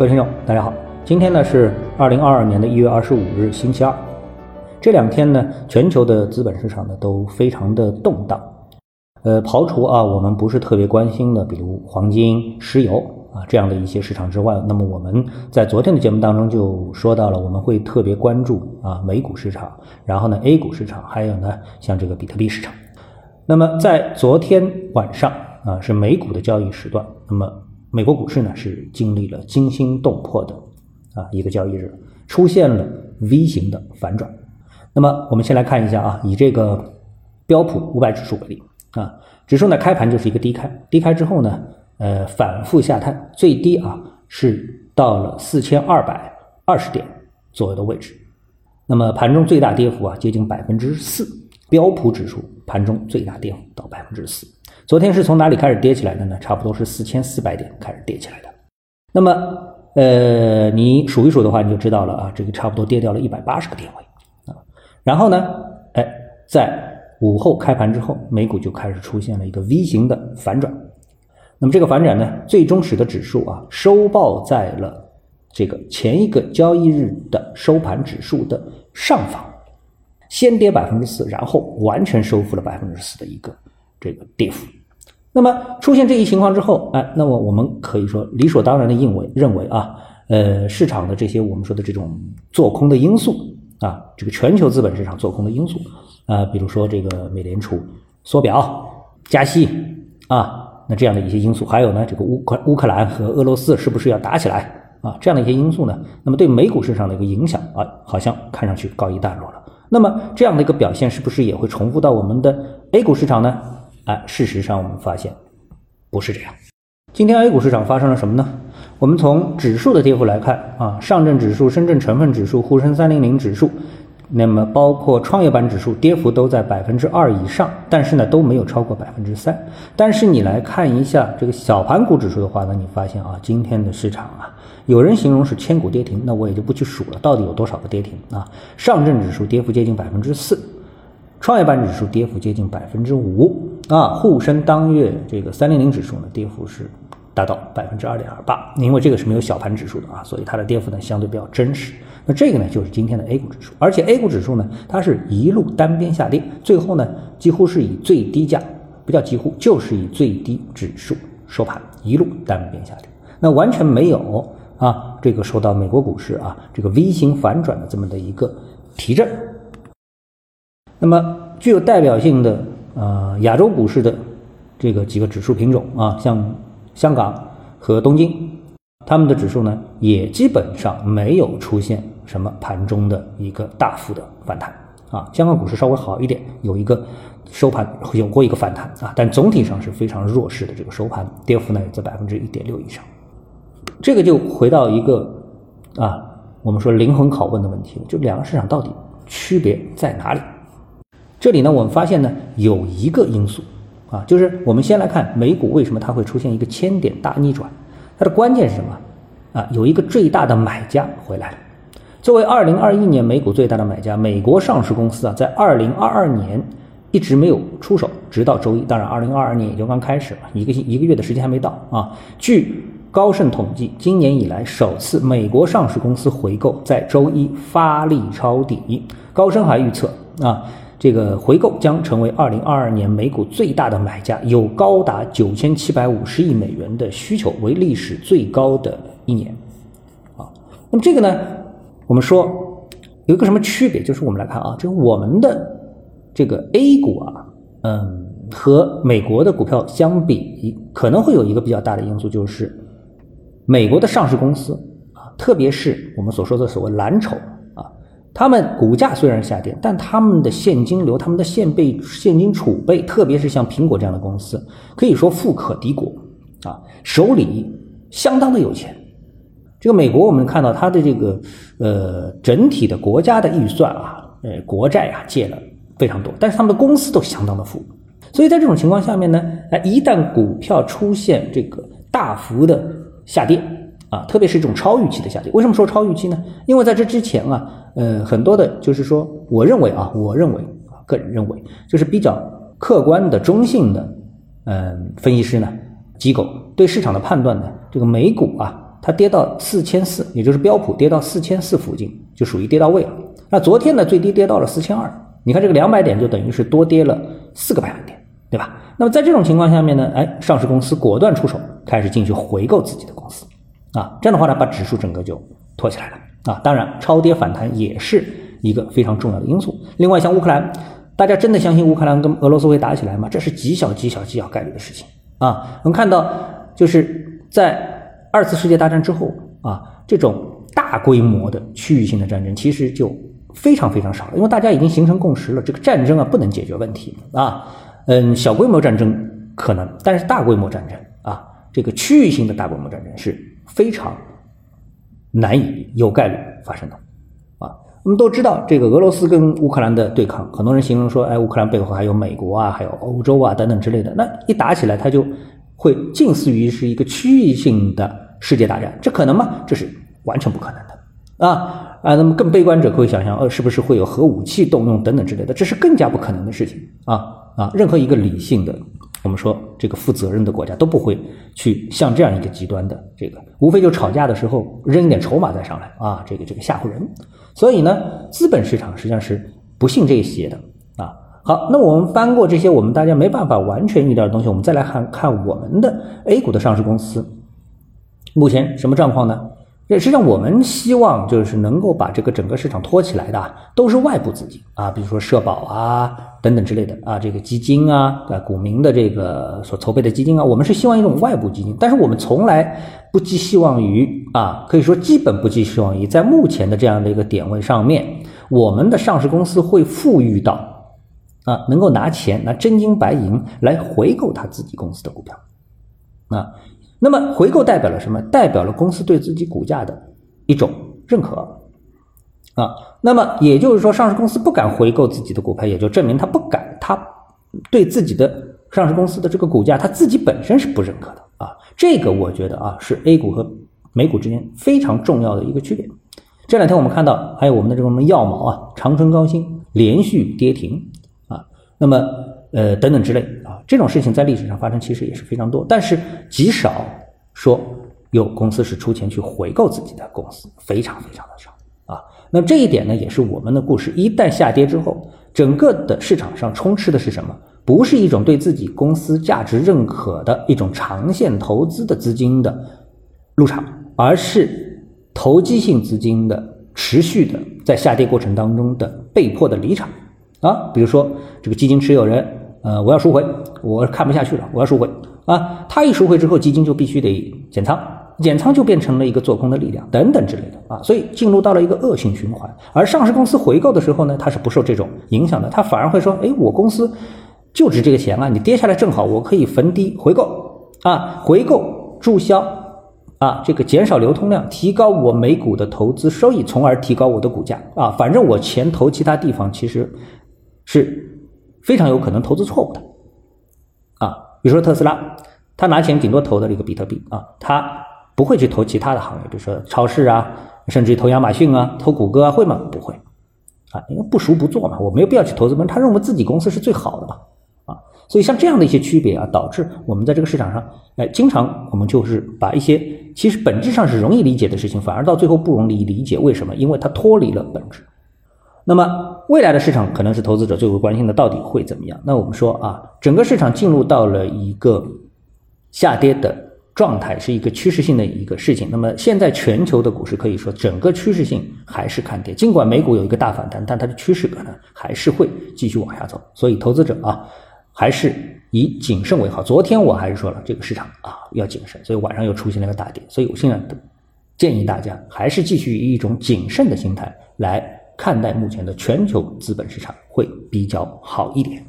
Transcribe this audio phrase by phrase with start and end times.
[0.00, 0.72] 各位听众，大家好，
[1.04, 3.94] 今天呢是二零二二年的一月二十五日，星期二。
[4.80, 8.40] 这两天呢，全球的资本市场呢都非常的动荡。
[9.24, 12.96] 呃，刨除啊我们不是特别关心的，比如黄金、石油
[13.30, 19.70] 啊这样的一些市场之外，那么我们在昨天的节目当中就说到了，我们会特别关注啊美股市场，
[20.06, 22.72] 然后呢 A 股市场，还有呢像这个比特币市场。
[23.44, 25.30] 那么在昨天晚上
[25.62, 27.52] 啊是美股的交易时段，那么。
[27.90, 30.54] 美国股市呢是经历了惊心动魄的
[31.14, 31.92] 啊一个交易日，
[32.28, 32.86] 出现了
[33.20, 34.32] V 型的反转。
[34.92, 36.92] 那么我们先来看一下啊，以这个
[37.46, 39.14] 标普五百指数为例啊，
[39.46, 41.62] 指数呢开盘就是一个低开，低开之后呢，
[41.98, 46.32] 呃反复下探，最低啊是到了四千二百
[46.64, 47.04] 二十点
[47.52, 48.14] 左右的位置。
[48.86, 51.26] 那么盘中最大跌幅啊接近百分之四，
[51.68, 54.46] 标普指数盘中最大跌幅到百分之四。
[54.90, 56.36] 昨天是从哪里开始跌起来的呢？
[56.40, 58.48] 差不多是四千四百点开始跌起来的。
[59.12, 59.30] 那么，
[59.94, 64.58] 呃，你数一数的话，你就知道了啊，这个差不多跌掉了一百八十个点位啊。
[65.04, 65.46] 然后呢，
[65.92, 66.04] 哎，
[66.48, 70.74] 在午后开盘之后，美股就开始出现了一个 V 型的反转。
[71.60, 75.08] 那么这个反转呢，最终使得指数啊收报在了
[75.52, 78.60] 这个前一个交易日的收盘指数的
[78.92, 79.40] 上方，
[80.28, 83.56] 先跌百分之四，然后完全收复了百分之四的一个
[84.00, 84.66] 这个跌幅。
[85.32, 89.94] 那么出现这一情况之后，哎，那么我们可以说理所当然的认为认为啊，
[90.28, 92.20] 呃，市场的这些我们说的这种
[92.52, 93.36] 做空的因素
[93.78, 95.78] 啊，这个全球资本市场做空的因素
[96.26, 97.80] 啊，比如说这个美联储
[98.24, 98.84] 缩表、
[99.26, 99.68] 加息
[100.26, 104.68] 啊，那这样的一些因素，还有呢，这个乌克乌克兰和俄罗斯是不是要打起来
[105.00, 105.16] 啊？
[105.20, 109.62] 这样的一些因素呢，那么对美股市场的一个影响啊，好像看上去告一段落了。
[109.88, 112.56] 那么这样的一个表现是不是也会重复到我们的
[112.90, 113.56] A 股市场呢？
[114.04, 115.32] 哎，事实上我们发现
[116.10, 116.52] 不是这样。
[117.12, 118.48] 今天 A 股市场发生了什么呢？
[118.98, 123.70] 我们从指数的跌幅来看啊，上证指数、深圳成分指数、沪深三零零指数，
[124.28, 129.56] 那么包括创业板指数，跌幅都在百分之二以上，但是呢都没有超过百分之三。
[129.96, 134.54] 但是你来看一下这个小盘股指数的话呢，你发现啊，今天的市场啊，
[134.86, 138.48] 有人形容是千股跌停，那我也就不去数了，到底有多少个跌停啊？
[138.76, 140.58] 上证指数跌幅接近百分之四。
[141.40, 146.88] 创业板指数跌幅接近百分之五啊，沪深当月这个三零零指数呢，跌幅是
[147.34, 148.72] 达到百分之二点二八。
[148.76, 151.92] 因为这个是没有小盘指数的啊，所以它的跌幅呢相对比较真实。
[152.24, 157.08] 那这个呢就是今天的 A 股指数，而且 A 股指数呢，它是一路单边下跌，最后呢
[157.38, 158.62] 几乎是以最低价，
[159.04, 163.08] 不叫几乎，就是以最低指数收盘，一路单边下跌，
[163.40, 168.54] 那完全没有啊这个受到美国股市啊这个 V 型反转的这么的一个
[168.96, 169.28] 提振。
[170.98, 172.62] 那么具有代表性的
[173.00, 174.14] 呃亚洲股市的
[174.78, 176.54] 这个几个指数品种啊，像
[176.94, 177.34] 香港
[177.78, 178.50] 和东京，
[179.06, 184.70] 他们的指数呢也基本上没有出现什么盘中的一个大幅的反弹
[185.10, 185.26] 啊。
[185.32, 187.02] 香港股市稍微好一点，有一个
[187.50, 193.02] 收盘有过一个反弹啊，但总体上是非常弱势的这个收盘，跌幅呢在百分之一点六以上。
[194.02, 195.34] 这个就回到一个
[195.96, 196.22] 啊
[196.62, 198.90] 我们说灵魂拷问的问题，就两个市场到底
[199.26, 200.40] 区别在哪里？
[201.40, 203.62] 这里呢，我们发现呢有一个因素，
[204.10, 207.68] 啊，就是我们先来看美股为什么它会出现一个千点大逆转，
[208.18, 209.58] 它的关键是什么？
[209.58, 211.56] 啊，有一个最大的买家回来了。
[212.20, 216.62] 作为二零二一年美股最大的买家，美国上市公司啊，在二零二二年
[217.10, 218.82] 一直没有出手，直到周一。
[218.82, 222.12] 当然，二零二二年也就刚开始嘛，一个星一个月的时间还没到啊。
[222.38, 229.02] 据高盛统计，今年以来首次美国上市公司回购在周一发力抄底。
[229.32, 230.10] 高盛还预测
[230.42, 230.62] 啊。
[231.00, 239.50] 这个回购将成为二零二二年美股最大的买家，有高达九千七百五十亿美元的需求，为历史最高的一年。
[240.36, 240.44] 啊，
[240.90, 241.40] 那么这个呢，
[242.06, 242.86] 我们说
[243.24, 244.02] 有一个什么区别？
[244.02, 245.66] 就是我们来看啊，就是我们的
[246.34, 247.46] 这个 A 股啊，
[247.84, 252.78] 嗯，和美国的股票相比，可能会有一个比较大的因素，就是
[253.64, 254.74] 美国的上市公司
[255.14, 257.38] 啊，特别是我们所说的所谓蓝筹。
[258.32, 264.64] 他们股价虽然下跌，但他们的现金流、他们的现备现金储备，特别是像苹果这样的公司，
[264.96, 266.12] 可以说富可敌国
[266.62, 267.66] 啊，手里
[268.10, 268.96] 相当的有钱。
[269.80, 271.40] 这个美国，我们看到它的这个
[271.78, 275.58] 呃整体的国家的预算啊，呃国债啊借了
[275.98, 277.82] 非常多，但是他们的公司都相当的富。
[278.32, 282.84] 所以在这种情况下面呢，哎，一旦股票出现这个大幅的
[283.24, 283.60] 下跌。
[284.10, 286.42] 啊，特别是这种超预期的下跌，为什么说超预期呢？
[286.66, 292.36] 因为在这之前啊，呃，很多的，就是说，我认为啊，我认为啊，个人认为，就是比较
[292.76, 294.14] 客观的、中性的，
[294.64, 295.72] 嗯，分析师呢，
[296.18, 296.46] 机构
[296.76, 303.10] 对市场的判断呢，这个美股啊，它跌到四千四，也就是标普跌到四千四附近，就属于跌到位了。
[303.48, 305.08] 那昨天呢，最低跌到了四千二，
[305.44, 307.16] 你看这个两百点就等于是多跌了
[307.54, 308.18] 四个百分点，
[308.50, 308.76] 对吧？
[308.96, 313.46] 那么在这种情况下面呢，哎，上市公司果断出手，开始进去回购自己的公司，
[313.92, 315.40] 啊，这样的话呢，把指数整个就
[315.76, 316.60] 托起来了啊。
[316.64, 318.24] 当然，超跌反弹也是
[318.60, 319.78] 一个非常重要的因素。
[319.96, 320.72] 另外，像乌克兰，
[321.16, 323.28] 大家真的相信乌克兰跟俄罗斯会打起来吗？
[323.28, 325.06] 这是极小极小极小概率的事情
[325.38, 325.80] 啊。
[325.84, 326.32] 我们看到，
[326.74, 327.96] 就是在。
[328.32, 330.40] 二次世界大战之后啊，这种
[330.72, 333.12] 大规模的区域性的战争其实就
[333.56, 337.66] 非常非常少了，因为大家已经形成共识了，这个战争啊不能解决问题啊，
[338.06, 339.12] 嗯，小规模战争
[339.56, 343.36] 可能，但是大规模战争啊，这个区域性的大规模战争是
[343.74, 344.16] 非常
[345.30, 346.96] 难以有概率发生的
[347.58, 347.74] 啊。
[348.02, 355.24] 我们都知道，这个俄罗斯跟乌克兰的对抗，很多人形容说，哎，乌克兰背后还有美国啊，还有欧洲啊等等之类的，那一打起来，它就。
[355.82, 359.64] 会近似于是一个区域性的世界大战，这可能吗？
[359.66, 359.88] 这是
[360.24, 362.14] 完全不可能的啊啊！
[362.16, 365.54] 那么更悲观者可以想象，呃，是不是会有核武器动用等等之类的？
[365.54, 367.24] 这是更加不可能的事情啊
[367.56, 367.70] 啊！
[367.72, 368.78] 任何一个理性的，
[369.22, 371.18] 我们说这个负责任的国家都不会
[371.54, 377.06] 去像这样一个极端的这个，无非就吵架的时候扔一点筹码再上来啊，这个这个吓唬人。
[377.54, 377.98] 所以呢，
[378.30, 380.58] 资本市场实际上是不信这些的
[380.96, 381.12] 啊。
[381.42, 387.26] 好，那我们翻过这些我们大家没办法完全遇到的东西，我们再来看看我们的 A 股的上市公司，
[388.34, 389.38] 目前什么状况呢？
[389.98, 402.80] 实际上我们希望就是能够把这个整个市场托起来的，都是外部资金啊，比如说社保啊等等之类的啊，这个基金啊，啊股民的这个所筹备的基金啊，我们是希望一种外部基金，但是我们从来
[403.12, 408.06] 不寄希望于啊，可以说基本不寄希望于在目前的这样的一个点位上面，
[408.48, 410.68] 我们的上市公司会富裕到。
[411.44, 415.34] 啊，能够拿钱拿真金白银来回购他自己公司的股票，
[416.28, 416.52] 啊，
[417.00, 418.20] 那么回购代表了什么？
[418.30, 420.00] 代表了公司对自己股价的
[420.46, 420.70] 一种
[421.08, 421.36] 认可，
[422.54, 422.70] 啊，
[423.00, 426.96] 那么也就是说，上市公司不敢回购自己的股票，也就证明他不敢，他
[427.70, 428.30] 对自己的
[428.70, 431.56] 上市公司的这个股价，他自己本身是不认可的啊。
[431.76, 433.50] 这个我觉得啊，是 A 股和
[433.92, 435.88] 美股之间非常重要的一个区别。
[436.46, 440.90] 这两天我们看到，还有我们的这种药毛啊，长春高新连续跌停
[441.28, 441.46] 啊。
[441.78, 442.04] 那么，
[442.52, 445.98] 呃，等等之类啊，这种事情在历史上发生其实也是非常多，但是
[446.28, 446.84] 极少
[447.32, 447.60] 说
[448.10, 451.50] 有公司是出钱去回购自己的公司，非常非常的少
[451.86, 452.02] 啊。
[452.30, 457.36] 那这一点呢，也是我们的故事一旦下跌之后，整个的市场上充斥的是什么？
[457.64, 462.58] 不是一种对自己公司价值认可的一种长线投资的资金的
[463.36, 463.64] 入场，
[463.94, 464.82] 而是
[465.14, 466.42] 投机性资金的
[466.74, 469.88] 持续的在下跌过程当中的被迫的离场。
[470.40, 471.08] 啊，比如说
[471.42, 472.26] 这个基金持有人，
[472.62, 473.24] 呃，我要赎回，
[473.62, 474.88] 我看不下去了，我要赎回
[475.24, 475.64] 啊。
[475.68, 477.78] 他一赎回之后，基金就必须得减仓，
[478.18, 480.82] 减仓就变成了一个做空的力量，等等之类的啊。
[480.82, 482.54] 所以进入到了一个恶性循环。
[482.74, 486.92] 而上市公司回购的时候呢，它是不受这种影响的，它反而会说，哎，我公司
[487.54, 492.44] 就值这个钱啊，你跌下来正好，我可以逢低回购啊，回购注销
[493.20, 497.90] 啊，这个减少流通量，提高我每股的投资收益，从而提高我的股价啊。
[497.92, 499.90] 反正我钱投其他地方，其实。
[500.66, 501.09] 是
[501.62, 502.80] 非常有可能投资错误的，
[503.98, 505.16] 啊，比如说特斯拉，
[505.56, 507.84] 他拿钱顶多投的这个比特币啊，他
[508.14, 510.30] 不会去投其他的行业，比如说超市啊，
[510.68, 512.60] 甚至于投亚马逊啊，投谷歌啊，会吗？
[512.70, 512.94] 不会，
[513.72, 517.16] 啊，因为不熟不做嘛，我没有必要去投资，他认为自己公司是最好的嘛，
[517.66, 522.80] 啊，所以像这样的一些区别啊，导致我们在这个市场上，哎，经常我们就是把一些
[523.14, 526.54] 其实本质上是容易理解的事情，反而到最后不容易理解，为什么？
[526.56, 527.86] 因为它脱离了本质。
[528.64, 531.98] 那么未来的市场可能是投资者最为关心的，到底会怎么样？
[532.04, 534.86] 那我们说啊，整个市场进入到了一个
[535.72, 536.36] 下跌的
[536.74, 538.68] 状态，是一个趋势性的一个事情。
[538.70, 546.20] 那么现在全球的股市可以说整个趋势性还是看跌，尽管美股有一个大反弹，但它的趋势可能还是会继续往下走。
[546.34, 547.26] 所以投资者啊，
[547.72, 548.14] 还是
[548.50, 549.42] 以谨慎为好。
[549.42, 553.02] 昨天我还是说了，这个市场啊要谨慎，所以晚上又出现了一个大跌。
[553.08, 553.58] 所以我现在
[554.36, 557.79] 建议大家还是继续以一种谨慎的心态来。
[558.00, 561.62] 看待目前的全球资本市场会比较好一点。